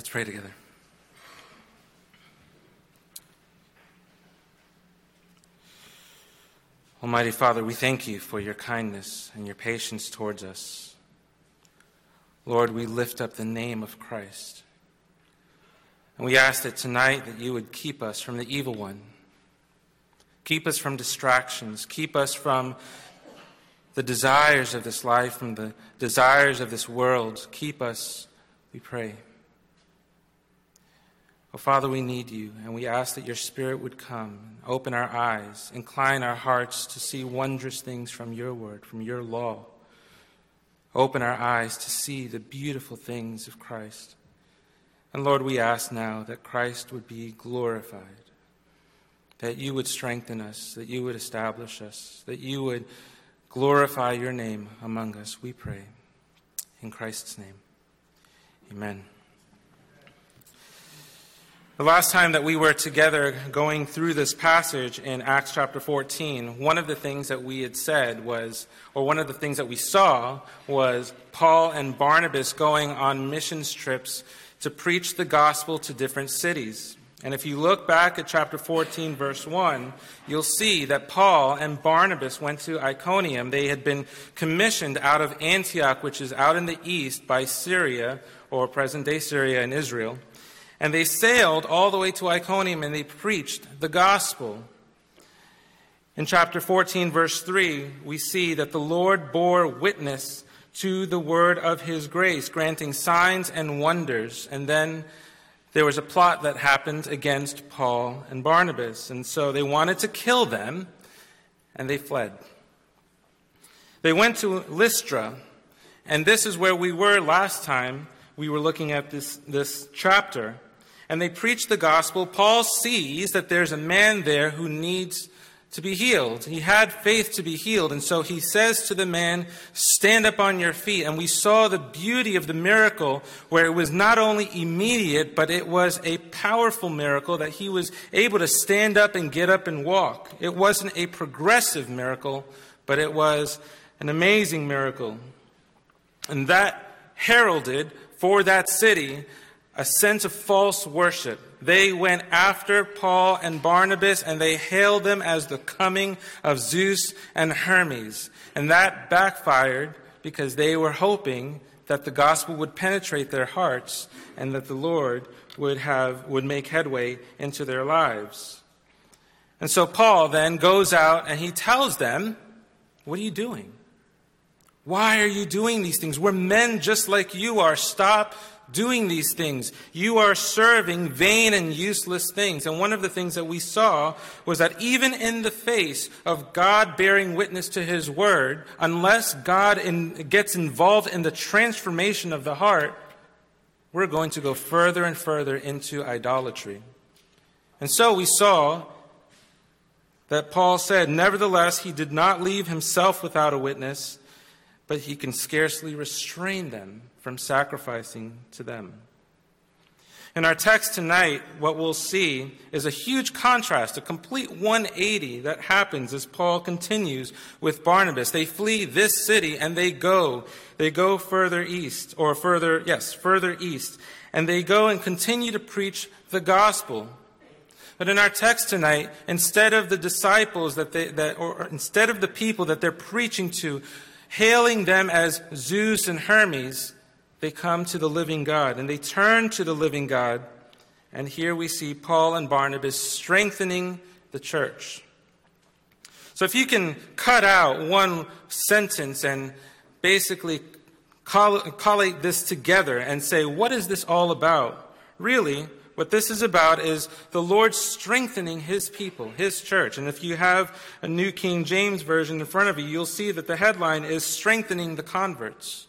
[0.00, 0.50] Let's pray together.
[7.02, 10.94] Almighty Father, we thank you for your kindness and your patience towards us.
[12.46, 14.62] Lord, we lift up the name of Christ.
[16.16, 19.02] And we ask that tonight that you would keep us from the evil one.
[20.44, 21.84] Keep us from distractions.
[21.84, 22.74] Keep us from
[23.92, 27.48] the desires of this life, from the desires of this world.
[27.52, 28.28] Keep us,
[28.72, 29.16] we pray.
[31.52, 35.08] Oh, Father, we need you, and we ask that your Spirit would come, open our
[35.10, 39.66] eyes, incline our hearts to see wondrous things from your word, from your law.
[40.94, 44.14] Open our eyes to see the beautiful things of Christ.
[45.12, 48.02] And Lord, we ask now that Christ would be glorified,
[49.38, 52.84] that you would strengthen us, that you would establish us, that you would
[53.48, 55.82] glorify your name among us, we pray.
[56.80, 57.54] In Christ's name,
[58.70, 59.04] amen.
[61.80, 66.58] The last time that we were together going through this passage in Acts chapter 14,
[66.58, 69.66] one of the things that we had said was, or one of the things that
[69.66, 74.24] we saw was Paul and Barnabas going on missions trips
[74.60, 76.98] to preach the gospel to different cities.
[77.24, 79.94] And if you look back at chapter 14, verse 1,
[80.28, 83.48] you'll see that Paul and Barnabas went to Iconium.
[83.48, 88.20] They had been commissioned out of Antioch, which is out in the east by Syria,
[88.50, 90.18] or present day Syria and Israel.
[90.80, 94.64] And they sailed all the way to Iconium and they preached the gospel.
[96.16, 101.58] In chapter 14, verse 3, we see that the Lord bore witness to the word
[101.58, 104.48] of his grace, granting signs and wonders.
[104.50, 105.04] And then
[105.72, 109.10] there was a plot that happened against Paul and Barnabas.
[109.10, 110.88] And so they wanted to kill them,
[111.76, 112.32] and they fled.
[114.02, 115.34] They went to Lystra,
[116.06, 120.56] and this is where we were last time we were looking at this, this chapter
[121.10, 125.28] and they preach the gospel, Paul sees that there's a man there who needs
[125.72, 126.44] to be healed.
[126.44, 127.90] He had faith to be healed.
[127.90, 131.04] And so he says to the man, Stand up on your feet.
[131.04, 135.50] And we saw the beauty of the miracle where it was not only immediate, but
[135.50, 139.66] it was a powerful miracle that he was able to stand up and get up
[139.66, 140.30] and walk.
[140.38, 142.44] It wasn't a progressive miracle,
[142.86, 143.58] but it was
[143.98, 145.18] an amazing miracle.
[146.28, 149.24] And that heralded for that city
[149.76, 151.38] a sense of false worship.
[151.62, 157.14] They went after Paul and Barnabas and they hailed them as the coming of Zeus
[157.34, 158.30] and Hermes.
[158.54, 164.54] And that backfired because they were hoping that the gospel would penetrate their hearts and
[164.54, 165.26] that the Lord
[165.58, 168.62] would have would make headway into their lives.
[169.60, 172.36] And so Paul then goes out and he tells them,
[173.04, 173.72] "What are you doing?
[174.84, 176.18] Why are you doing these things?
[176.18, 177.76] We're men just like you are.
[177.76, 178.34] Stop
[178.72, 179.72] doing these things.
[179.92, 182.66] You are serving vain and useless things.
[182.66, 184.14] And one of the things that we saw
[184.46, 189.78] was that even in the face of God bearing witness to his word, unless God
[189.78, 192.94] in, gets involved in the transformation of the heart,
[193.92, 196.82] we're going to go further and further into idolatry.
[197.80, 198.84] And so we saw
[200.28, 204.18] that Paul said, Nevertheless, he did not leave himself without a witness,
[204.90, 208.92] but he can scarcely restrain them from sacrificing to them.
[210.34, 215.60] In our text tonight, what we'll see is a huge contrast, a complete 180 that
[215.60, 218.32] happens as Paul continues with Barnabas.
[218.32, 220.42] They flee this city and they go.
[220.76, 224.00] They go further east, or further, yes, further east.
[224.32, 227.06] And they go and continue to preach the gospel.
[227.96, 232.20] But in our text tonight, instead of the disciples that they, that, or instead of
[232.20, 233.82] the people that they're preaching to,
[234.30, 236.94] hailing them as Zeus and Hermes,
[237.40, 240.42] they come to the living God and they turn to the living God.
[241.12, 245.02] And here we see Paul and Barnabas strengthening the church.
[246.34, 249.52] So if you can cut out one sentence and
[250.00, 250.60] basically
[251.24, 254.94] collate this together and say, what is this all about?
[255.18, 255.66] Really,
[256.00, 259.98] what this is about is the Lord strengthening his people, his church.
[259.98, 263.30] And if you have a New King James Version in front of you, you'll see
[263.32, 265.88] that the headline is Strengthening the Converts.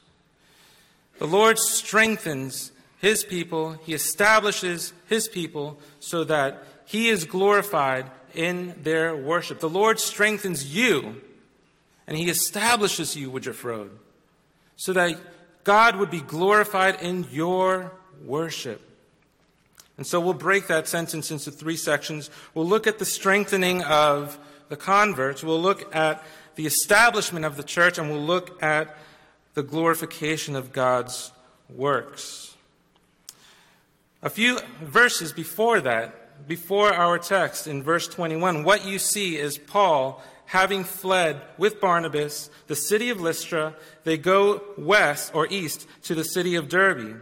[1.19, 8.75] The Lord strengthens his people, he establishes his people so that he is glorified in
[8.83, 9.61] their worship.
[9.61, 11.21] The Lord strengthens you
[12.05, 13.97] and he establishes you, Woodruff Road,
[14.75, 15.17] so that
[15.63, 17.93] God would be glorified in your
[18.25, 18.90] worship.
[19.97, 22.29] And so we'll break that sentence into three sections.
[22.53, 24.39] We'll look at the strengthening of
[24.69, 26.23] the converts, we'll look at
[26.55, 28.97] the establishment of the church, and we'll look at
[29.53, 31.31] the glorification of God's
[31.69, 32.55] works.
[34.23, 39.57] A few verses before that, before our text in verse 21, what you see is
[39.57, 43.73] Paul having fled with Barnabas the city of Lystra,
[44.03, 47.21] they go west or east to the city of Derbe.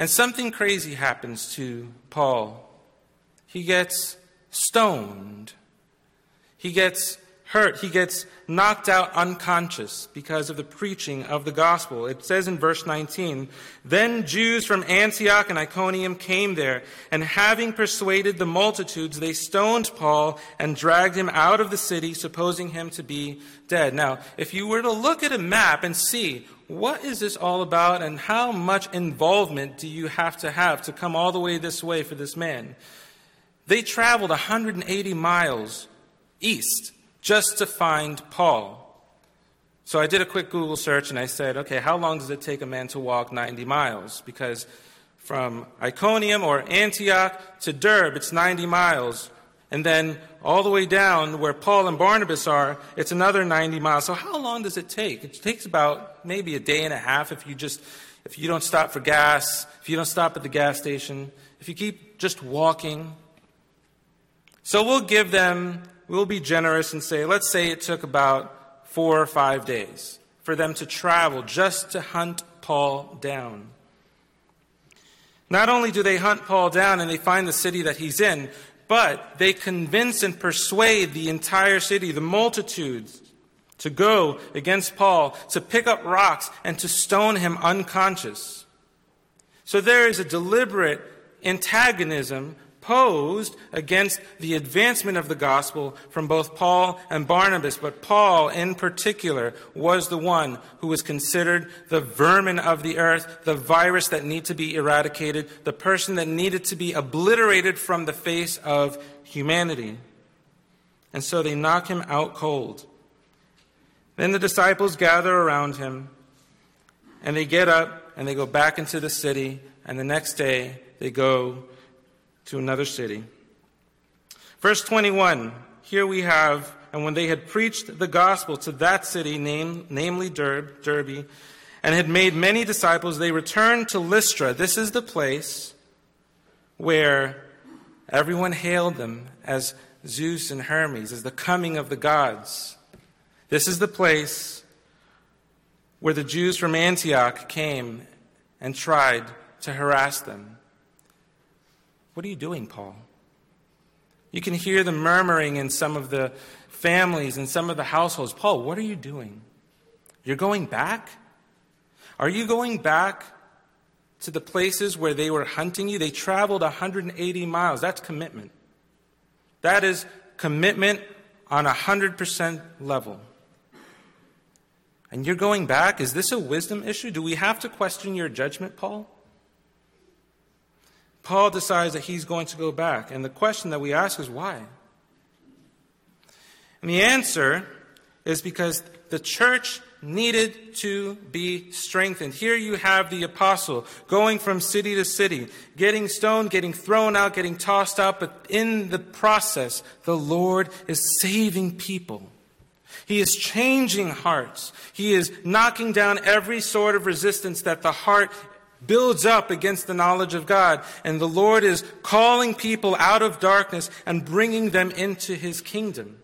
[0.00, 2.66] And something crazy happens to Paul.
[3.46, 4.16] He gets
[4.50, 5.52] stoned.
[6.56, 7.18] He gets
[7.50, 7.80] hurt.
[7.80, 12.06] He gets knocked out unconscious because of the preaching of the gospel.
[12.06, 13.48] It says in verse 19
[13.84, 19.90] Then Jews from Antioch and Iconium came there, and having persuaded the multitudes, they stoned
[19.96, 23.94] Paul and dragged him out of the city, supposing him to be dead.
[23.94, 27.62] Now, if you were to look at a map and see what is this all
[27.62, 31.58] about and how much involvement do you have to have to come all the way
[31.58, 32.76] this way for this man?
[33.66, 35.88] They traveled 180 miles
[36.40, 38.76] east just to find Paul.
[39.84, 42.40] So I did a quick Google search and I said, okay, how long does it
[42.40, 44.22] take a man to walk 90 miles?
[44.24, 44.66] Because
[45.16, 49.30] from Iconium or Antioch to Derbe, it's 90 miles.
[49.70, 54.04] And then all the way down where Paul and Barnabas are, it's another 90 miles.
[54.04, 55.24] So how long does it take?
[55.24, 57.80] It takes about maybe a day and a half if you just
[58.24, 61.68] if you don't stop for gas, if you don't stop at the gas station, if
[61.68, 63.14] you keep just walking.
[64.62, 69.20] So we'll give them we'll be generous and say, let's say it took about four
[69.20, 73.68] or five days for them to travel just to hunt Paul down.
[75.48, 78.50] Not only do they hunt Paul down and they find the city that he's in,
[78.88, 83.22] but they convince and persuade the entire city, the multitudes,
[83.78, 88.66] to go against Paul, to pick up rocks, and to stone him unconscious.
[89.64, 91.00] So there is a deliberate
[91.44, 97.76] antagonism posed against the advancement of the gospel from both Paul and Barnabas.
[97.76, 103.44] But Paul, in particular, was the one who was considered the vermin of the earth,
[103.44, 108.04] the virus that needed to be eradicated, the person that needed to be obliterated from
[108.04, 109.98] the face of humanity.
[111.12, 112.86] And so they knock him out cold.
[114.16, 116.08] Then the disciples gather around him,
[117.22, 120.80] and they get up and they go back into the city, and the next day
[120.98, 121.64] they go
[122.46, 123.24] to another city.
[124.60, 125.52] Verse 21
[125.90, 130.30] here we have, and when they had preached the gospel to that city, name, namely
[130.30, 131.26] Derb, Derbe,
[131.82, 134.54] and had made many disciples, they returned to Lystra.
[134.54, 135.74] This is the place
[136.76, 137.42] where
[138.08, 139.74] everyone hailed them as
[140.06, 142.76] Zeus and Hermes, as the coming of the gods.
[143.48, 144.62] This is the place
[145.98, 148.06] where the Jews from Antioch came
[148.60, 149.24] and tried
[149.62, 150.56] to harass them.
[152.20, 152.94] What are you doing, Paul?
[154.30, 156.32] You can hear the murmuring in some of the
[156.68, 158.34] families and some of the households.
[158.34, 159.40] Paul, what are you doing?
[160.22, 161.08] You're going back?
[162.18, 163.24] Are you going back
[164.20, 165.98] to the places where they were hunting you?
[165.98, 167.80] They traveled 180 miles.
[167.80, 168.50] That's commitment.
[169.62, 170.04] That is
[170.36, 171.00] commitment
[171.50, 173.18] on a 100% level.
[175.10, 176.02] And you're going back?
[176.02, 177.10] Is this a wisdom issue?
[177.10, 179.08] Do we have to question your judgment, Paul?
[181.22, 183.10] Paul decides that he's going to go back.
[183.10, 184.62] And the question that we ask is why?
[186.82, 187.66] And the answer
[188.24, 192.32] is because the church needed to be strengthened.
[192.32, 197.34] Here you have the apostle going from city to city, getting stoned, getting thrown out,
[197.34, 202.22] getting tossed out, but in the process, the Lord is saving people.
[203.04, 204.72] He is changing hearts.
[204.92, 208.30] He is knocking down every sort of resistance that the heart
[208.86, 210.82] builds up against the knowledge of God.
[211.04, 216.18] And the Lord is calling people out of darkness and bringing them into his kingdom.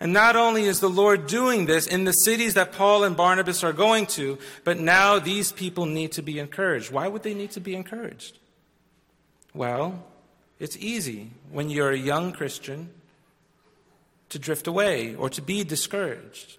[0.00, 3.62] And not only is the Lord doing this in the cities that Paul and Barnabas
[3.62, 6.90] are going to, but now these people need to be encouraged.
[6.90, 8.38] Why would they need to be encouraged?
[9.52, 10.06] Well,
[10.58, 12.90] it's easy when you're a young Christian
[14.30, 16.56] to drift away or to be discouraged.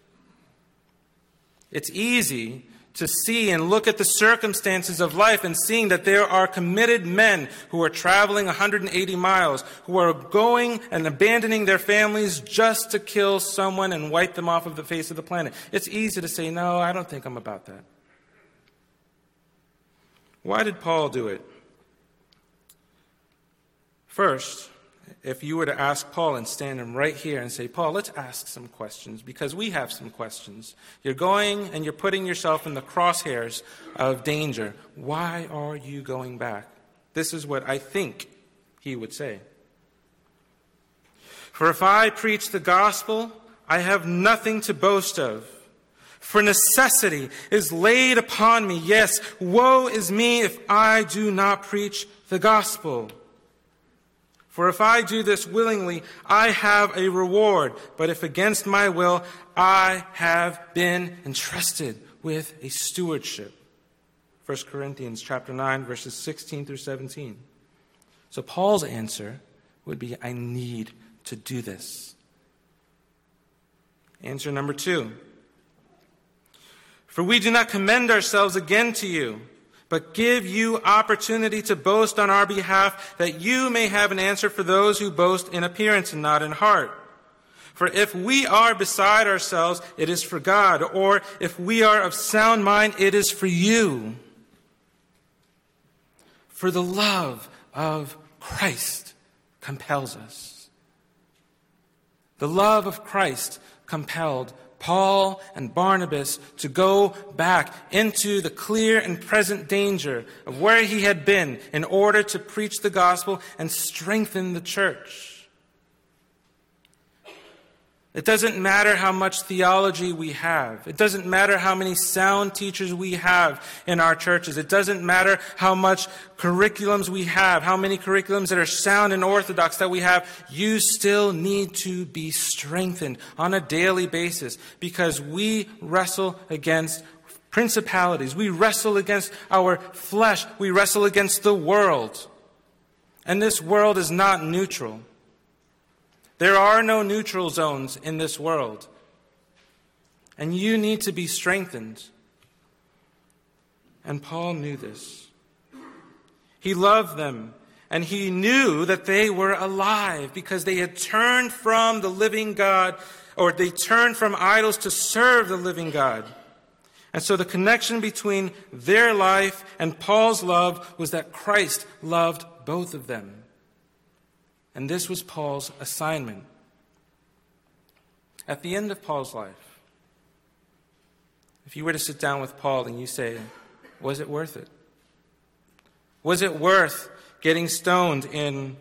[1.72, 6.26] It's easy to see and look at the circumstances of life and seeing that there
[6.26, 12.40] are committed men who are traveling 180 miles, who are going and abandoning their families
[12.40, 15.54] just to kill someone and wipe them off of the face of the planet.
[15.72, 17.84] It's easy to say, no, I don't think I'm about that.
[20.44, 21.42] Why did Paul do it?
[24.08, 24.70] First,
[25.24, 28.12] if you were to ask Paul and stand him right here and say, Paul, let's
[28.16, 30.76] ask some questions because we have some questions.
[31.04, 33.62] You're going and you're putting yourself in the crosshairs
[33.96, 34.74] of danger.
[34.96, 36.68] Why are you going back?
[37.14, 38.30] This is what I think
[38.80, 39.42] he would say.
[41.52, 43.32] For if I preach the gospel,
[43.68, 45.46] I have nothing to boast of.
[46.20, 48.78] For necessity is laid upon me.
[48.80, 53.12] Yes, woe is me if I do not preach the gospel.
[54.52, 57.74] For if I do this willingly, I have a reward.
[57.96, 59.24] But if against my will,
[59.56, 63.54] I have been entrusted with a stewardship.
[64.46, 67.38] 1 Corinthians chapter 9 verses 16 through 17.
[68.30, 69.40] So Paul's answer
[69.86, 70.92] would be I need
[71.26, 72.16] to do this.
[74.22, 75.12] Answer number 2.
[77.08, 79.42] For we do not commend ourselves again to you,
[79.92, 84.50] but give you opportunity to boast on our behalf that you may have an answer
[84.50, 86.98] for those who boast in appearance and not in heart.
[87.74, 92.14] For if we are beside ourselves, it is for God, or if we are of
[92.14, 94.16] sound mind, it is for you.
[96.48, 99.14] For the love of Christ
[99.60, 100.70] compels us.
[102.38, 109.22] The love of Christ compelled Paul and Barnabas to go back into the clear and
[109.22, 114.54] present danger of where he had been in order to preach the gospel and strengthen
[114.54, 115.31] the church.
[118.14, 120.86] It doesn't matter how much theology we have.
[120.86, 124.58] It doesn't matter how many sound teachers we have in our churches.
[124.58, 129.24] It doesn't matter how much curriculums we have, how many curriculums that are sound and
[129.24, 130.28] orthodox that we have.
[130.50, 137.06] You still need to be strengthened on a daily basis because we wrestle against
[137.50, 138.36] principalities.
[138.36, 140.46] We wrestle against our flesh.
[140.60, 142.28] We wrestle against the world.
[143.26, 145.00] And this world is not neutral.
[146.42, 148.88] There are no neutral zones in this world.
[150.40, 152.06] And you need to be strengthened.
[154.04, 155.28] And Paul knew this.
[156.60, 157.54] He loved them,
[157.92, 162.96] and he knew that they were alive because they had turned from the living God,
[163.36, 166.26] or they turned from idols to serve the living God.
[167.14, 172.96] And so the connection between their life and Paul's love was that Christ loved both
[172.96, 173.41] of them.
[174.74, 176.44] And this was Paul's assignment.
[178.48, 179.80] At the end of Paul's life,
[181.66, 183.38] if you were to sit down with Paul and you say,
[184.00, 184.68] Was it worth it?
[186.24, 187.10] Was it worth
[187.42, 188.78] getting stoned in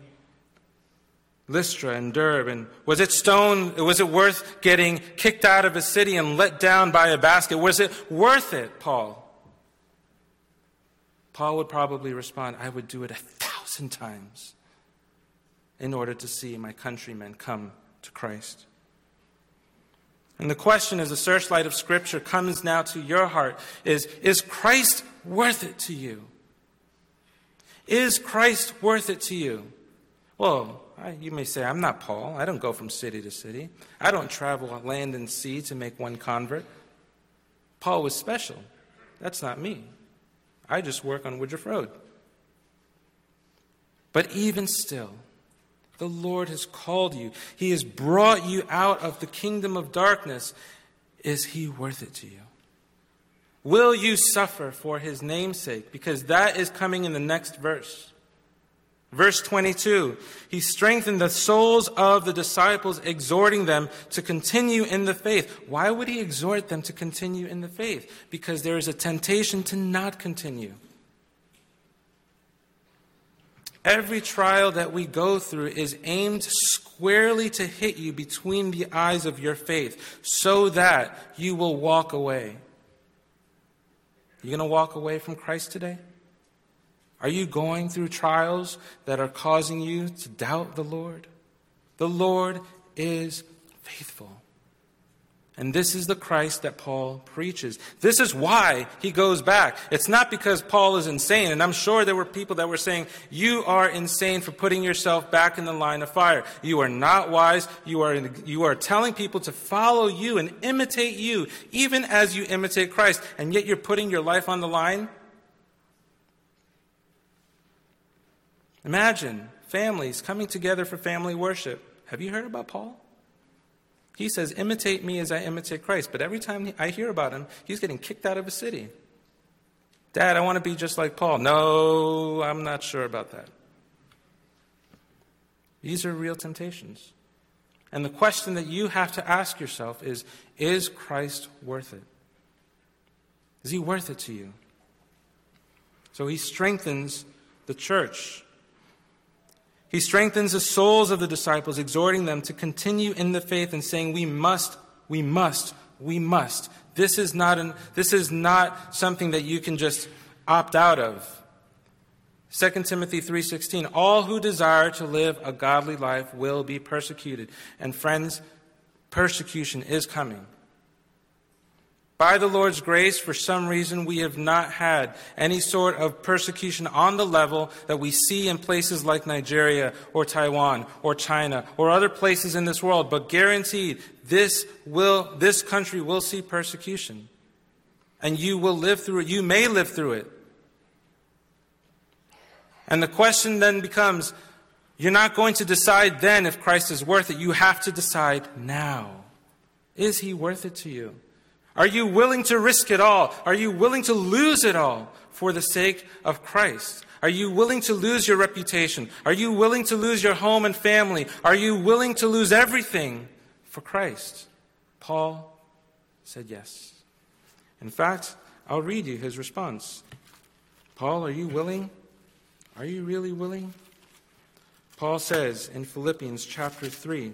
[1.47, 2.47] Lystra and Derbe?
[2.47, 3.77] And was it stoned?
[3.77, 7.57] Was it worth getting kicked out of a city and let down by a basket?
[7.57, 9.17] Was it worth it, Paul?
[11.33, 14.53] Paul would probably respond, I would do it a thousand times
[15.81, 17.71] in order to see my countrymen come
[18.03, 18.67] to Christ.
[20.39, 24.41] And the question as the searchlight of Scripture comes now to your heart is Is
[24.41, 26.23] Christ worth it to you?
[27.87, 29.71] Is Christ worth it to you?
[30.37, 32.35] Well, I, you may say, I'm not Paul.
[32.37, 33.69] I don't go from city to city.
[33.99, 36.65] I don't travel land and sea to make one convert.
[37.79, 38.57] Paul was special.
[39.19, 39.83] That's not me.
[40.69, 41.89] I just work on Woodruff Road.
[44.13, 45.11] But even still,
[46.01, 50.51] the Lord has called you, He has brought you out of the kingdom of darkness.
[51.23, 52.39] Is He worth it to you?
[53.63, 55.91] Will you suffer for His namesake?
[55.91, 58.11] Because that is coming in the next verse.
[59.11, 60.17] Verse 22
[60.49, 65.55] He strengthened the souls of the disciples, exhorting them to continue in the faith.
[65.67, 68.25] Why would He exhort them to continue in the faith?
[68.31, 70.73] Because there is a temptation to not continue.
[73.83, 79.25] Every trial that we go through is aimed squarely to hit you between the eyes
[79.25, 82.57] of your faith so that you will walk away.
[84.43, 85.97] You going to walk away from Christ today?
[87.21, 91.27] Are you going through trials that are causing you to doubt the Lord?
[91.97, 92.59] The Lord
[92.95, 93.43] is
[93.83, 94.40] faithful.
[95.57, 97.77] And this is the Christ that Paul preaches.
[97.99, 99.77] This is why he goes back.
[99.91, 101.51] It's not because Paul is insane.
[101.51, 105.29] And I'm sure there were people that were saying, You are insane for putting yourself
[105.29, 106.45] back in the line of fire.
[106.61, 107.67] You are not wise.
[107.83, 108.15] You are,
[108.45, 113.21] you are telling people to follow you and imitate you, even as you imitate Christ.
[113.37, 115.09] And yet you're putting your life on the line.
[118.85, 121.83] Imagine families coming together for family worship.
[122.05, 123.00] Have you heard about Paul?
[124.21, 126.11] He says, Imitate me as I imitate Christ.
[126.11, 128.89] But every time I hear about him, he's getting kicked out of a city.
[130.13, 131.39] Dad, I want to be just like Paul.
[131.39, 133.47] No, I'm not sure about that.
[135.81, 137.13] These are real temptations.
[137.91, 140.23] And the question that you have to ask yourself is
[140.59, 142.03] Is Christ worth it?
[143.63, 144.53] Is he worth it to you?
[146.13, 147.25] So he strengthens
[147.65, 148.43] the church.
[149.91, 153.83] He strengthens the souls of the disciples, exhorting them to continue in the faith and
[153.83, 154.77] saying, We must,
[155.09, 156.71] we must We must.
[156.95, 160.07] This is not, an, this is not something that you can just
[160.47, 161.43] opt out of.
[162.51, 167.49] 2 Timothy 3:16 All who desire to live a godly life will be persecuted.
[167.79, 168.41] And friends,
[169.09, 170.45] persecution is coming.
[172.21, 176.85] By the Lord's grace, for some reason, we have not had any sort of persecution
[176.85, 181.89] on the level that we see in places like Nigeria or Taiwan or China or
[181.89, 183.09] other places in this world.
[183.09, 187.27] But guaranteed, this will, this country will see persecution.
[188.21, 189.27] And you will live through it.
[189.27, 190.31] You may live through it.
[192.87, 194.31] And the question then becomes,
[194.95, 197.37] you're not going to decide then if Christ is worth it.
[197.37, 199.23] You have to decide now.
[199.95, 201.15] Is he worth it to you?
[201.75, 203.33] Are you willing to risk it all?
[203.45, 207.05] Are you willing to lose it all for the sake of Christ?
[207.21, 209.09] Are you willing to lose your reputation?
[209.25, 211.27] Are you willing to lose your home and family?
[211.43, 213.27] Are you willing to lose everything
[213.65, 214.47] for Christ?
[214.99, 215.57] Paul
[216.23, 216.93] said yes.
[217.81, 218.35] In fact,
[218.67, 220.03] I'll read you his response.
[220.95, 221.89] Paul, are you willing?
[222.77, 223.73] Are you really willing?
[224.97, 227.33] Paul says in Philippians chapter 3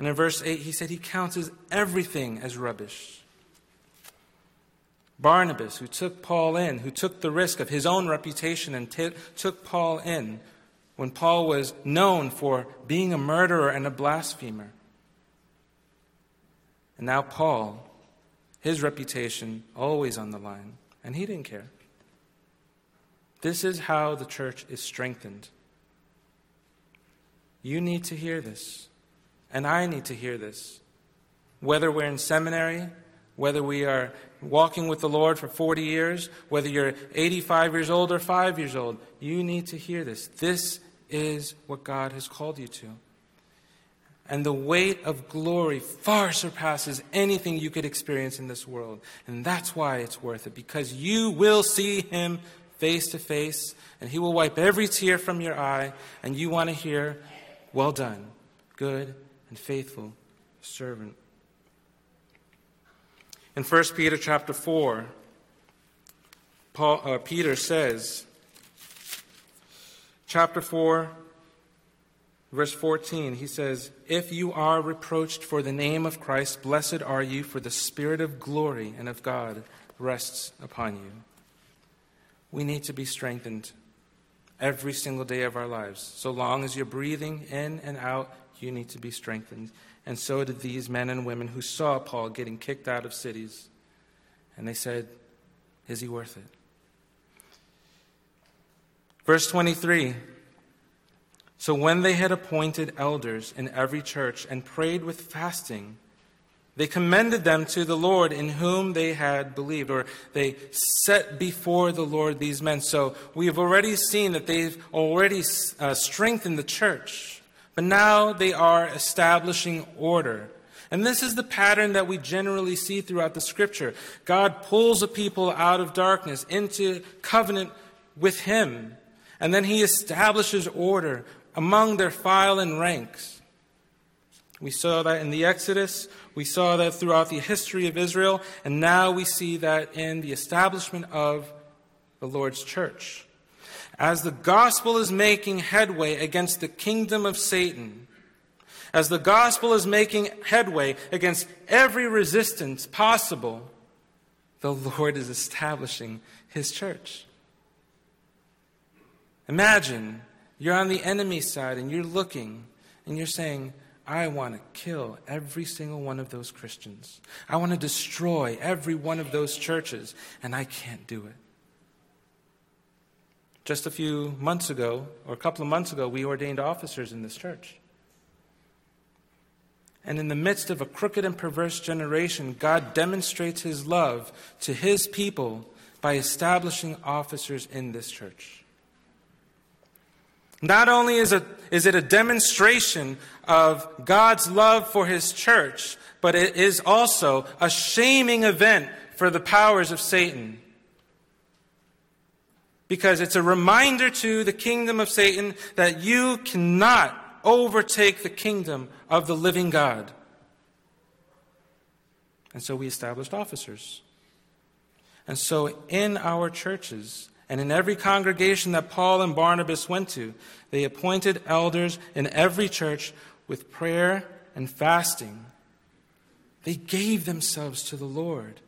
[0.00, 3.20] And in verse 8, he said he counts everything as rubbish.
[5.18, 9.10] Barnabas, who took Paul in, who took the risk of his own reputation and t-
[9.36, 10.40] took Paul in
[10.96, 14.70] when Paul was known for being a murderer and a blasphemer.
[16.96, 17.86] And now Paul,
[18.60, 21.66] his reputation always on the line, and he didn't care.
[23.42, 25.50] This is how the church is strengthened.
[27.60, 28.86] You need to hear this.
[29.52, 30.80] And I need to hear this.
[31.60, 32.88] Whether we're in seminary,
[33.36, 38.12] whether we are walking with the Lord for 40 years, whether you're 85 years old
[38.12, 40.28] or 5 years old, you need to hear this.
[40.28, 42.86] This is what God has called you to.
[44.28, 49.00] And the weight of glory far surpasses anything you could experience in this world.
[49.26, 52.38] And that's why it's worth it, because you will see Him
[52.78, 56.68] face to face, and He will wipe every tear from your eye, and you want
[56.68, 57.20] to hear,
[57.72, 58.26] Well done,
[58.76, 59.14] good
[59.50, 60.14] and faithful
[60.62, 61.14] servant.
[63.56, 65.06] In 1 Peter chapter 4,
[66.72, 68.24] Paul, uh, Peter says,
[70.26, 71.10] chapter 4,
[72.52, 77.22] verse 14, he says, If you are reproached for the name of Christ, blessed are
[77.22, 79.64] you, for the Spirit of glory and of God
[79.98, 81.10] rests upon you.
[82.52, 83.72] We need to be strengthened
[84.60, 86.00] every single day of our lives.
[86.00, 89.70] So long as you're breathing in and out you need to be strengthened.
[90.06, 93.68] And so did these men and women who saw Paul getting kicked out of cities.
[94.56, 95.08] And they said,
[95.88, 96.44] Is he worth it?
[99.24, 100.14] Verse 23
[101.58, 105.98] So when they had appointed elders in every church and prayed with fasting,
[106.76, 111.92] they commended them to the Lord in whom they had believed, or they set before
[111.92, 112.80] the Lord these men.
[112.80, 115.42] So we have already seen that they've already
[115.78, 117.39] uh, strengthened the church.
[117.74, 120.50] But now they are establishing order.
[120.90, 123.94] And this is the pattern that we generally see throughout the scripture.
[124.24, 127.70] God pulls a people out of darkness into covenant
[128.16, 128.96] with Him.
[129.38, 133.40] And then He establishes order among their file and ranks.
[134.60, 136.08] We saw that in the Exodus.
[136.34, 138.42] We saw that throughout the history of Israel.
[138.64, 141.50] And now we see that in the establishment of
[142.18, 143.26] the Lord's church
[144.00, 148.08] as the gospel is making headway against the kingdom of Satan,
[148.94, 153.70] as the gospel is making headway against every resistance possible,
[154.62, 157.26] the Lord is establishing his church.
[159.48, 160.22] Imagine
[160.58, 162.64] you're on the enemy side and you're looking
[163.04, 163.74] and you're saying,
[164.06, 167.20] I want to kill every single one of those Christians.
[167.48, 171.34] I want to destroy every one of those churches, and I can't do it.
[173.64, 177.22] Just a few months ago, or a couple of months ago, we ordained officers in
[177.22, 177.76] this church.
[180.04, 184.72] And in the midst of a crooked and perverse generation, God demonstrates his love to
[184.72, 185.66] his people
[186.00, 188.64] by establishing officers in this church.
[190.62, 196.34] Not only is it, is it a demonstration of God's love for his church, but
[196.34, 200.59] it is also a shaming event for the powers of Satan.
[202.90, 208.88] Because it's a reminder to the kingdom of Satan that you cannot overtake the kingdom
[209.08, 210.10] of the living God.
[212.52, 214.02] And so we established officers.
[215.28, 220.34] And so in our churches, and in every congregation that Paul and Barnabas went to,
[220.72, 223.12] they appointed elders in every church
[223.46, 224.24] with prayer
[224.56, 225.46] and fasting.
[226.64, 228.60] They gave themselves to the Lord.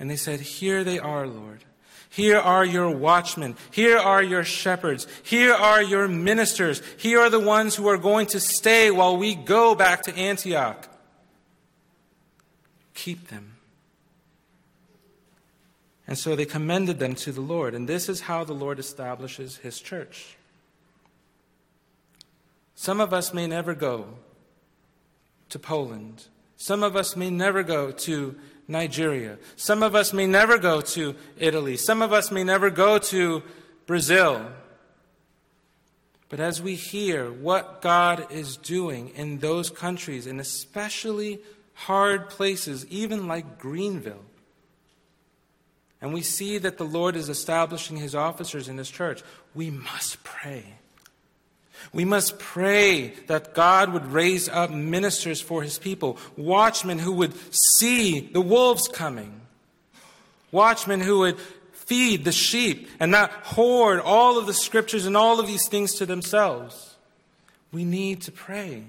[0.00, 1.66] And they said, Here they are, Lord.
[2.14, 3.56] Here are your watchmen.
[3.72, 5.08] Here are your shepherds.
[5.24, 6.80] Here are your ministers.
[6.96, 10.88] Here are the ones who are going to stay while we go back to Antioch.
[12.94, 13.56] Keep them.
[16.06, 17.74] And so they commended them to the Lord.
[17.74, 20.36] And this is how the Lord establishes his church.
[22.76, 24.06] Some of us may never go
[25.48, 26.28] to Poland.
[26.56, 29.38] Some of us may never go to Nigeria.
[29.56, 31.76] Some of us may never go to Italy.
[31.76, 33.42] Some of us may never go to
[33.86, 34.46] Brazil.
[36.28, 41.40] But as we hear what God is doing in those countries, and especially
[41.74, 44.24] hard places, even like Greenville,
[46.00, 49.22] and we see that the Lord is establishing his officers in his church,
[49.54, 50.74] we must pray.
[51.92, 57.34] We must pray that God would raise up ministers for his people, watchmen who would
[57.54, 59.40] see the wolves coming,
[60.50, 61.38] watchmen who would
[61.72, 65.94] feed the sheep and not hoard all of the scriptures and all of these things
[65.94, 66.96] to themselves.
[67.72, 68.84] We need to pray.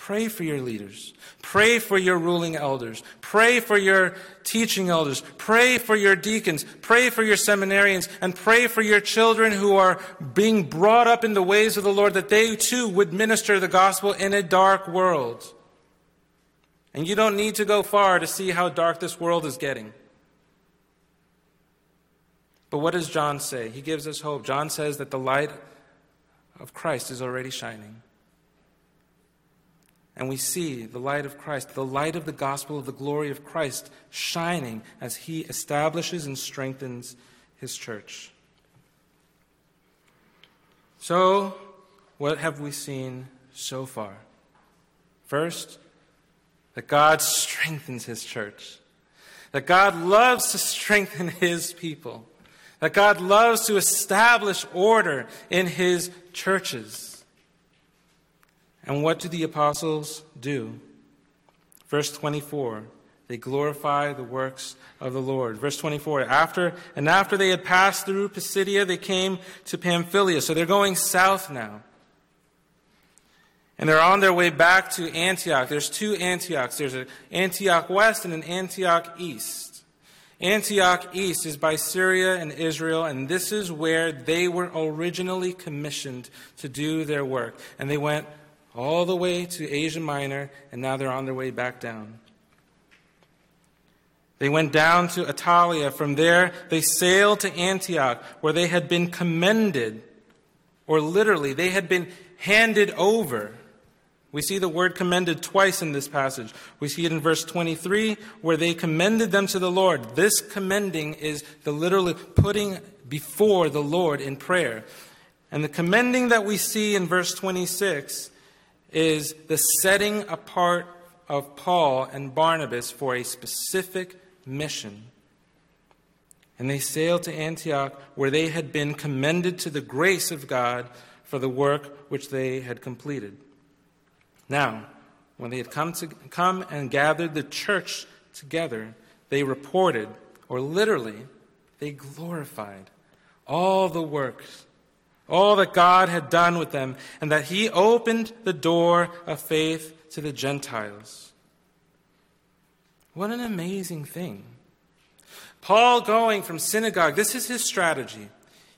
[0.00, 1.12] Pray for your leaders.
[1.42, 3.02] Pray for your ruling elders.
[3.20, 5.22] Pray for your teaching elders.
[5.36, 6.64] Pray for your deacons.
[6.80, 8.08] Pray for your seminarians.
[8.22, 10.00] And pray for your children who are
[10.32, 13.68] being brought up in the ways of the Lord that they too would minister the
[13.68, 15.44] gospel in a dark world.
[16.94, 19.92] And you don't need to go far to see how dark this world is getting.
[22.70, 23.68] But what does John say?
[23.68, 24.46] He gives us hope.
[24.46, 25.50] John says that the light
[26.58, 28.02] of Christ is already shining
[30.20, 33.30] and we see the light of Christ, the light of the gospel of the glory
[33.30, 37.16] of Christ shining as he establishes and strengthens
[37.56, 38.30] his church.
[40.98, 41.54] So,
[42.18, 44.18] what have we seen so far?
[45.24, 45.78] First,
[46.74, 48.78] that God strengthens his church,
[49.52, 52.26] that God loves to strengthen his people,
[52.80, 57.09] that God loves to establish order in his churches.
[58.84, 60.80] And what do the apostles do?
[61.88, 62.84] Verse 24,
[63.28, 65.58] they glorify the works of the Lord.
[65.58, 70.40] Verse 24, after, and after they had passed through Pisidia, they came to Pamphylia.
[70.40, 71.82] So they're going south now.
[73.78, 75.68] And they're on their way back to Antioch.
[75.68, 76.76] There's two Antiochs.
[76.76, 79.82] There's an Antioch West and an Antioch East.
[80.40, 86.30] Antioch East is by Syria and Israel, and this is where they were originally commissioned
[86.58, 87.58] to do their work.
[87.78, 88.26] And they went
[88.74, 92.20] all the way to Asia Minor, and now they're on their way back down.
[94.38, 95.92] They went down to Attalia.
[95.92, 100.02] From there, they sailed to Antioch, where they had been commended,
[100.86, 103.52] or literally, they had been handed over.
[104.32, 106.54] We see the word commended twice in this passage.
[106.78, 110.16] We see it in verse 23, where they commended them to the Lord.
[110.16, 112.78] This commending is the literally putting
[113.08, 114.84] before the Lord in prayer.
[115.52, 118.30] And the commending that we see in verse 26
[118.92, 120.86] is the setting apart
[121.28, 125.04] of Paul and Barnabas for a specific mission.
[126.58, 130.88] And they sailed to Antioch, where they had been commended to the grace of God
[131.24, 133.36] for the work which they had completed.
[134.48, 134.86] Now,
[135.36, 138.94] when they had come, to, come and gathered the church together,
[139.30, 140.08] they reported,
[140.48, 141.26] or literally,
[141.78, 142.90] they glorified
[143.46, 144.66] all the works
[145.30, 150.10] all that God had done with them, and that He opened the door of faith
[150.10, 151.32] to the Gentiles.
[153.14, 154.44] What an amazing thing.
[155.60, 158.28] Paul going from synagogue, this is his strategy.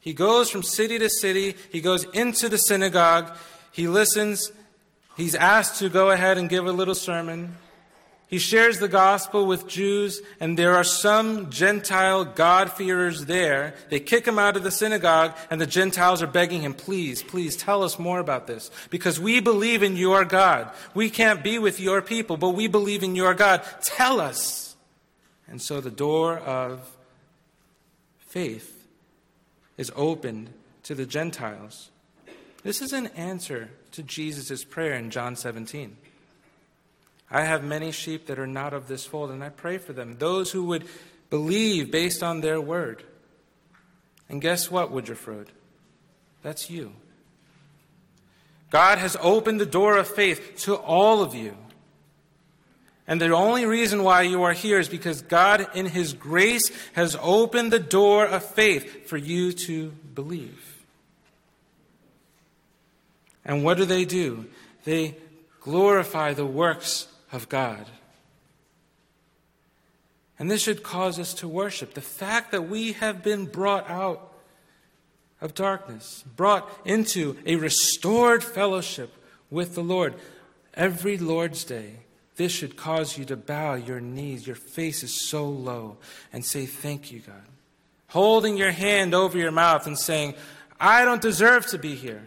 [0.01, 3.37] He goes from city to city, he goes into the synagogue,
[3.71, 4.51] he listens,
[5.17, 7.57] he's asked to go ahead and give a little sermon.
[8.33, 13.75] He shares the gospel with Jews, and there are some Gentile God-fearers there.
[13.91, 17.59] They kick him out of the synagogue, and the Gentiles are begging him, please, please
[17.59, 18.71] tell us more about this.
[18.89, 20.71] Because we believe in your God.
[20.95, 23.63] We can't be with your people, but we believe in your God.
[23.83, 24.77] Tell us.
[25.47, 26.89] And so the door of
[28.17, 28.87] faith
[29.77, 30.49] is opened
[30.85, 31.91] to the Gentiles.
[32.63, 35.99] This is an answer to Jesus' prayer in John 17.
[37.33, 40.17] I have many sheep that are not of this fold, and I pray for them,
[40.19, 40.85] those who would
[41.31, 43.03] believe based on their word.
[44.29, 45.51] And guess what, Woodruff Road?
[46.43, 46.93] That's you.
[48.69, 51.57] God has opened the door of faith to all of you.
[53.07, 57.17] And the only reason why you are here is because God, in His grace, has
[57.21, 60.85] opened the door of faith for you to believe.
[63.43, 64.47] And what do they do?
[64.85, 65.17] They
[65.61, 67.87] glorify the works of God.
[70.39, 71.95] And this should cause us to worship.
[71.95, 74.33] The fact that we have been brought out
[75.41, 79.15] of darkness, brought into a restored fellowship
[79.51, 80.15] with the Lord
[80.75, 81.97] every Lord's Day,
[82.37, 84.47] this should cause you to bow your knees.
[84.47, 85.99] Your face is so low
[86.33, 87.43] and say, Thank you, God.
[88.09, 90.35] Holding your hand over your mouth and saying,
[90.81, 92.23] I don't deserve to be here.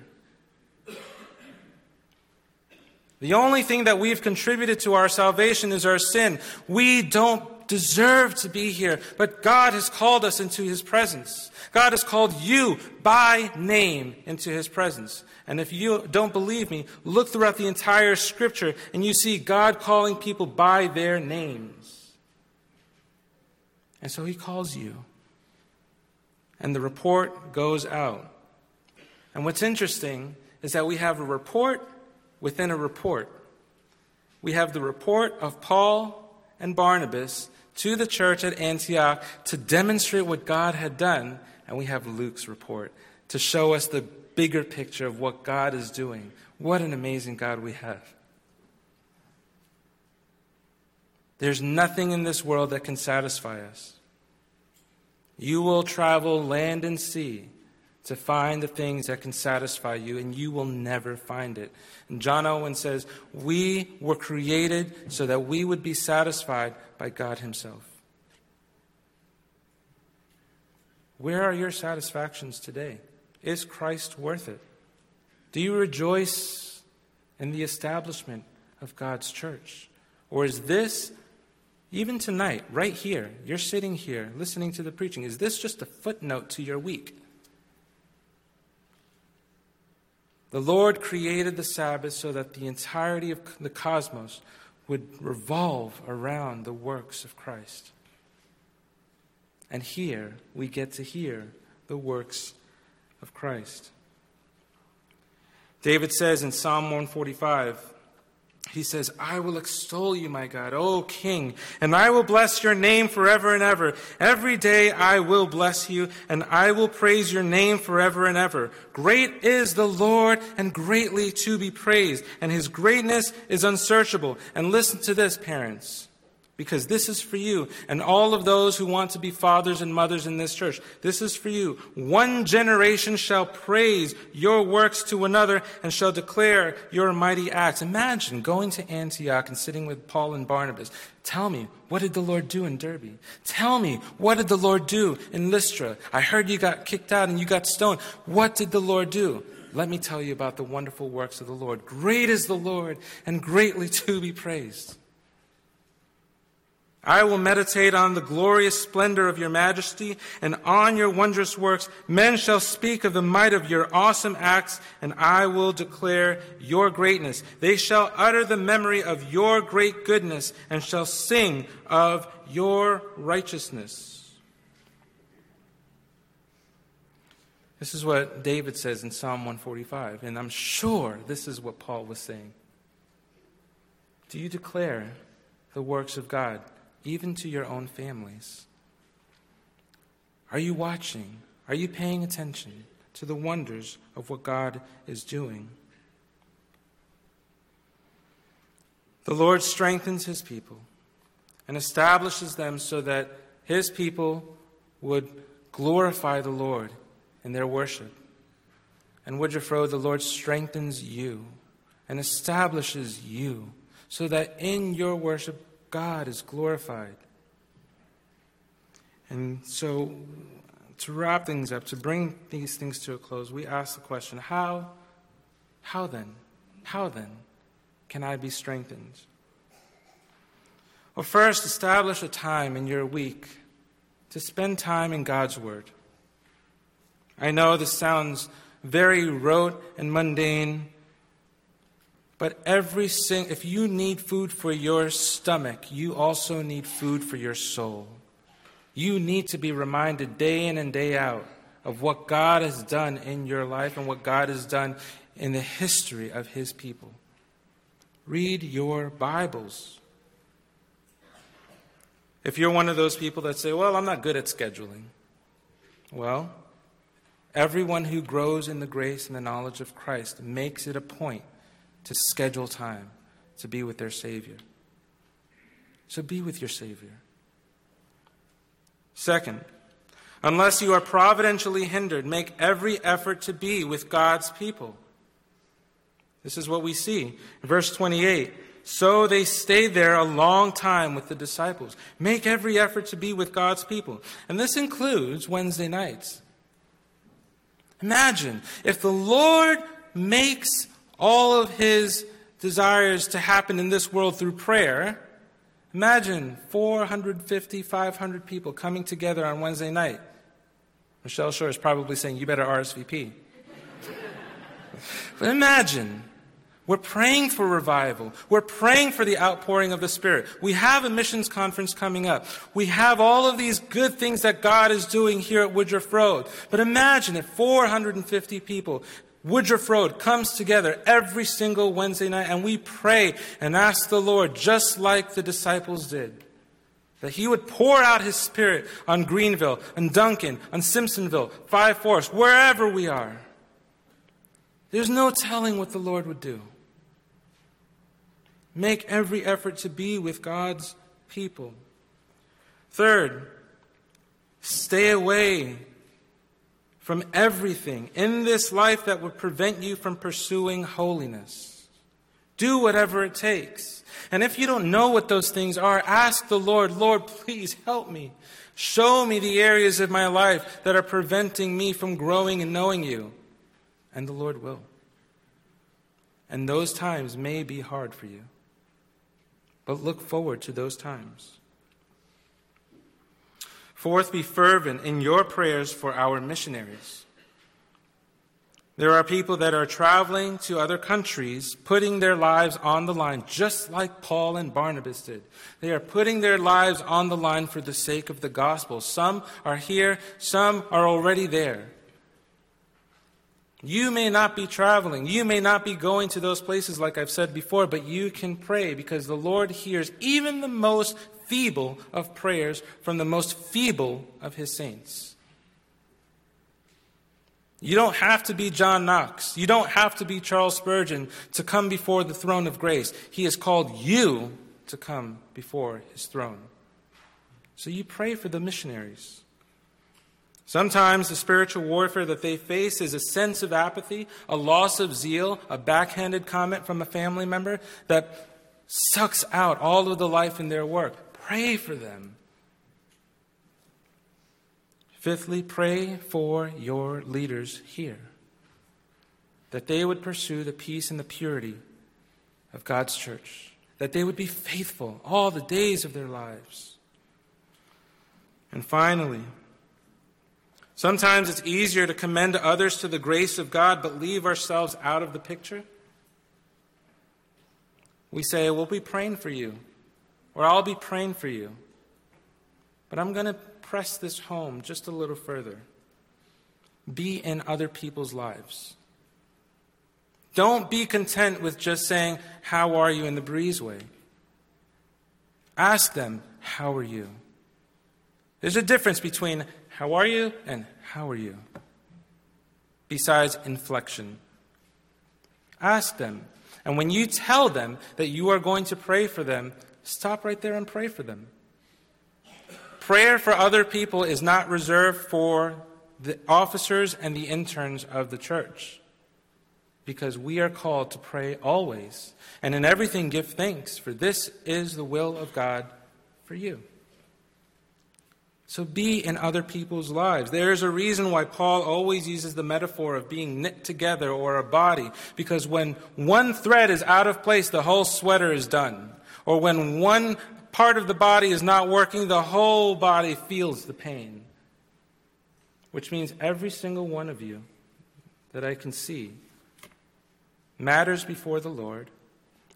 [3.19, 6.39] The only thing that we've contributed to our salvation is our sin.
[6.67, 11.49] We don't deserve to be here, but God has called us into His presence.
[11.71, 15.23] God has called you by name into His presence.
[15.47, 19.80] And if you don't believe me, look throughout the entire scripture and you see God
[19.80, 22.12] calling people by their names.
[24.01, 25.06] And so He calls you.
[26.60, 28.32] And the report goes out.
[29.34, 31.88] And what's interesting is that we have a report
[32.45, 33.27] within a report.
[34.43, 40.27] We have the report of Paul and Barnabas to the church at Antioch to demonstrate
[40.27, 42.93] what God had done, and we have Luke's report
[43.29, 44.03] to show us the
[44.36, 46.31] bigger picture of what God is doing.
[46.60, 48.13] What an amazing God we have.
[51.39, 53.93] There's nothing in this world that can satisfy us.
[55.39, 57.49] You will travel land and sea
[58.06, 61.72] to find the things that can satisfy you, and you will never find it.
[62.08, 67.39] And John Owen says, We were created so that we would be satisfied by God
[67.39, 67.84] Himself.
[71.18, 73.00] Where are your satisfactions today?
[73.41, 74.60] Is Christ worth it?
[75.52, 76.84] Do you rejoice
[77.39, 78.44] in the establishment
[78.82, 79.89] of God's church?
[80.30, 81.12] Or is this,
[81.91, 85.86] even tonight, right here, you're sitting here listening to the preaching, is this just a
[85.86, 87.18] footnote to your week?
[90.56, 94.39] The Lord created the Sabbath so that the entirety of the cosmos
[94.88, 97.91] would revolve around the works of Christ.
[99.70, 101.50] And here we get to hear
[101.88, 102.54] the works
[103.22, 103.89] of Christ.
[105.82, 107.78] David says in Psalm 145,
[108.71, 112.75] he says, I will extol you, my God, O King, and I will bless your
[112.75, 113.93] name forever and ever.
[114.19, 118.71] Every day I will bless you, and I will praise your name forever and ever.
[118.91, 124.38] Great is the Lord, and greatly to be praised, and his greatness is unsearchable.
[124.54, 126.08] And listen to this, parents
[126.58, 129.94] because this is for you and all of those who want to be fathers and
[129.94, 130.80] mothers in this church.
[131.02, 131.74] This is for you.
[131.96, 137.82] One generation shall praise your works to another and shall declare your mighty acts.
[137.82, 140.91] Imagine going to Antioch and sitting with Paul and Barnabas.
[141.24, 143.18] Tell me, what did the Lord do in Derbe?
[143.44, 145.98] Tell me, what did the Lord do in Lystra?
[146.13, 148.00] I heard you got kicked out and you got stoned.
[148.26, 149.44] What did the Lord do?
[149.74, 151.86] Let me tell you about the wonderful works of the Lord.
[151.86, 154.98] Great is the Lord and greatly to be praised.
[157.06, 161.88] I will meditate on the glorious splendor of your majesty and on your wondrous works.
[162.08, 166.89] Men shall speak of the might of your awesome acts, and I will declare your
[166.89, 167.44] greatness.
[167.60, 174.12] They shall utter the memory of your great goodness and shall sing of your righteousness.
[177.80, 182.06] This is what David says in Psalm 145, and I'm sure this is what Paul
[182.06, 182.54] was saying.
[184.30, 185.12] Do you declare
[185.74, 186.62] the works of God?
[187.06, 188.65] Even to your own families?
[190.52, 191.38] Are you watching?
[191.68, 195.70] Are you paying attention to the wonders of what God is doing?
[199.24, 200.80] The Lord strengthens his people
[201.68, 203.32] and establishes them so that
[203.63, 204.56] his people
[205.02, 205.28] would
[205.72, 206.91] glorify the Lord
[207.44, 208.13] in their worship.
[209.26, 211.46] And Woodruff the Lord strengthens you
[212.08, 213.74] and establishes you
[214.08, 217.15] so that in your worship God is glorified.
[219.30, 220.15] And so,
[221.00, 224.38] to wrap things up, to bring these things to a close, we ask the question
[224.38, 224.91] how,
[225.82, 226.36] how then,
[226.84, 227.30] how then
[228.10, 229.13] can I be strengthened?
[231.15, 233.48] Well, first, establish a time in your week
[234.32, 235.89] to spend time in God's Word.
[237.39, 238.50] I know this sounds
[238.84, 240.89] very rote and mundane,
[242.38, 247.38] but every sing- if you need food for your stomach, you also need food for
[247.38, 248.08] your soul.
[248.93, 251.45] You need to be reminded day in and day out
[251.84, 254.95] of what God has done in your life and what God has done
[255.36, 257.12] in the history of his people.
[258.26, 260.00] Read your Bibles.
[262.43, 265.04] If you're one of those people that say, Well, I'm not good at scheduling,
[266.12, 266.52] well,
[267.54, 271.43] everyone who grows in the grace and the knowledge of Christ makes it a point
[272.06, 273.12] to schedule time
[273.58, 274.58] to be with their Savior.
[276.08, 277.20] So be with your Savior.
[279.13, 279.63] Second,
[280.44, 284.96] unless you are providentially hindered, make every effort to be with God's people.
[286.44, 287.38] This is what we see.
[287.63, 291.98] In verse 28, so they stayed there a long time with the disciples.
[292.20, 294.22] Make every effort to be with God's people.
[294.48, 296.41] And this includes Wednesday nights.
[298.00, 299.80] Imagine if the Lord
[300.13, 300.88] makes
[301.19, 302.25] all of his
[302.60, 305.19] desires to happen in this world through prayer.
[305.93, 310.19] Imagine 450, 500 people coming together on Wednesday night.
[311.23, 313.32] Michelle Shore is probably saying, You better RSVP.
[315.39, 316.23] but imagine
[316.88, 318.32] we're praying for revival.
[318.47, 320.45] We're praying for the outpouring of the Spirit.
[320.62, 322.45] We have a missions conference coming up.
[322.75, 326.45] We have all of these good things that God is doing here at Woodruff Road.
[326.69, 329.04] But imagine if 450 people,
[329.45, 334.55] Woodruff Road comes together every single Wednesday night and we pray and ask the Lord,
[334.55, 336.43] just like the disciples did,
[337.21, 342.34] that He would pour out His Spirit on Greenville, on Duncan, on Simpsonville, Five Forks,
[342.34, 343.39] wherever we are.
[344.89, 346.62] There's no telling what the Lord would do.
[348.73, 350.95] Make every effort to be with God's
[351.29, 351.75] people.
[352.89, 353.47] Third,
[354.62, 355.77] stay away
[357.06, 361.88] from everything in this life that would prevent you from pursuing holiness.
[362.58, 364.04] Do whatever it takes.
[364.32, 368.10] And if you don't know what those things are, ask the Lord, Lord, please help
[368.10, 368.32] me.
[368.74, 373.04] Show me the areas of my life that are preventing me from growing and knowing
[373.04, 373.32] you.
[374.13, 374.82] And the Lord will.
[376.50, 378.46] And those times may be hard for you
[379.86, 381.60] but look forward to those times.
[384.06, 387.26] Fourth, be fervent in your prayers for our missionaries.
[388.98, 393.46] There are people that are traveling to other countries, putting their lives on the line,
[393.48, 395.41] just like Paul and Barnabas did.
[395.82, 399.02] They are putting their lives on the line for the sake of the gospel.
[399.02, 401.89] Some are here, some are already there.
[403.86, 405.28] You may not be traveling.
[405.28, 408.56] You may not be going to those places, like I've said before, but you can
[408.56, 414.26] pray because the Lord hears even the most feeble of prayers from the most feeble
[414.41, 415.36] of his saints.
[417.80, 419.56] You don't have to be John Knox.
[419.56, 423.13] You don't have to be Charles Spurgeon to come before the throne of grace.
[423.30, 426.58] He has called you to come before his throne.
[427.76, 429.41] So you pray for the missionaries.
[430.65, 435.15] Sometimes the spiritual warfare that they face is a sense of apathy, a loss of
[435.15, 438.47] zeal, a backhanded comment from a family member that
[438.88, 441.34] sucks out all of the life in their work.
[441.34, 442.36] Pray for them.
[445.19, 448.19] Fifthly, pray for your leaders here,
[449.71, 451.75] that they would pursue the peace and the purity
[452.73, 456.97] of God's church, that they would be faithful all the days of their lives.
[458.71, 459.41] And finally,
[460.95, 465.21] Sometimes it's easier to commend others to the grace of God, but leave ourselves out
[465.21, 465.84] of the picture.
[468.31, 469.75] We say, We'll be praying for you,
[470.53, 471.75] or I'll be praying for you.
[473.10, 475.79] But I'm going to press this home just a little further.
[477.13, 478.95] Be in other people's lives.
[480.53, 484.01] Don't be content with just saying, How are you in the breezeway?
[485.77, 487.29] Ask them, How are you?
[488.62, 489.65] There's a difference between
[489.97, 490.51] how are you?
[490.67, 491.58] And how are you?
[493.08, 494.39] Besides inflection.
[495.79, 496.47] Ask them.
[496.84, 499.72] And when you tell them that you are going to pray for them,
[500.03, 501.47] stop right there and pray for them.
[502.99, 505.76] Prayer for other people is not reserved for
[506.20, 508.99] the officers and the interns of the church.
[510.03, 512.34] Because we are called to pray always.
[512.61, 515.86] And in everything, give thanks, for this is the will of God
[516.43, 516.84] for you.
[518.76, 520.51] So be in other people's lives.
[520.51, 524.57] There is a reason why Paul always uses the metaphor of being knit together or
[524.57, 529.13] a body, because when one thread is out of place, the whole sweater is done.
[529.45, 530.36] Or when one
[530.73, 534.43] part of the body is not working, the whole body feels the pain.
[535.95, 537.63] which means every single one of you
[538.51, 539.32] that I can see
[540.78, 542.09] matters before the Lord,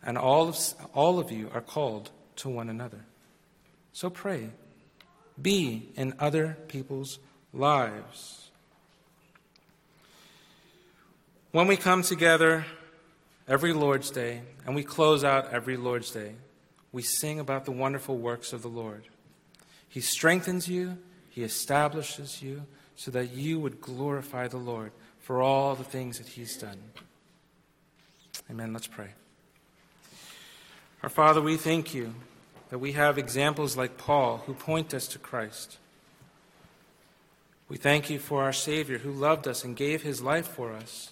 [0.01, 0.57] and all of,
[0.93, 3.01] all of you are called to one another.
[3.91, 4.51] So pray.
[5.41, 7.19] Be in other people's
[7.53, 8.49] lives.
[11.51, 12.65] When we come together
[13.47, 16.35] every Lord's Day and we close out every Lord's Day,
[16.91, 19.03] we sing about the wonderful works of the Lord.
[19.87, 20.97] He strengthens you,
[21.29, 22.65] He establishes you
[22.95, 26.77] so that you would glorify the Lord for all the things that He's done.
[28.51, 28.73] Amen.
[28.73, 29.09] Let's pray.
[31.01, 32.13] Our Father, we thank you
[32.69, 35.77] that we have examples like Paul who point us to Christ.
[37.67, 41.11] We thank you for our Savior who loved us and gave his life for us,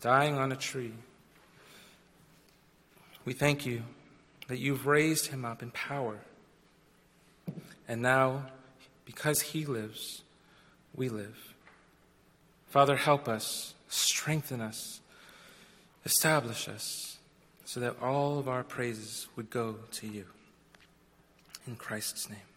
[0.00, 0.94] dying on a tree.
[3.24, 3.82] We thank you
[4.48, 6.18] that you've raised him up in power.
[7.88, 8.46] And now,
[9.04, 10.22] because he lives,
[10.94, 11.54] we live.
[12.68, 15.00] Father, help us, strengthen us,
[16.04, 17.11] establish us,
[17.72, 20.26] so that all of our praises would go to you.
[21.66, 22.51] In Christ's name.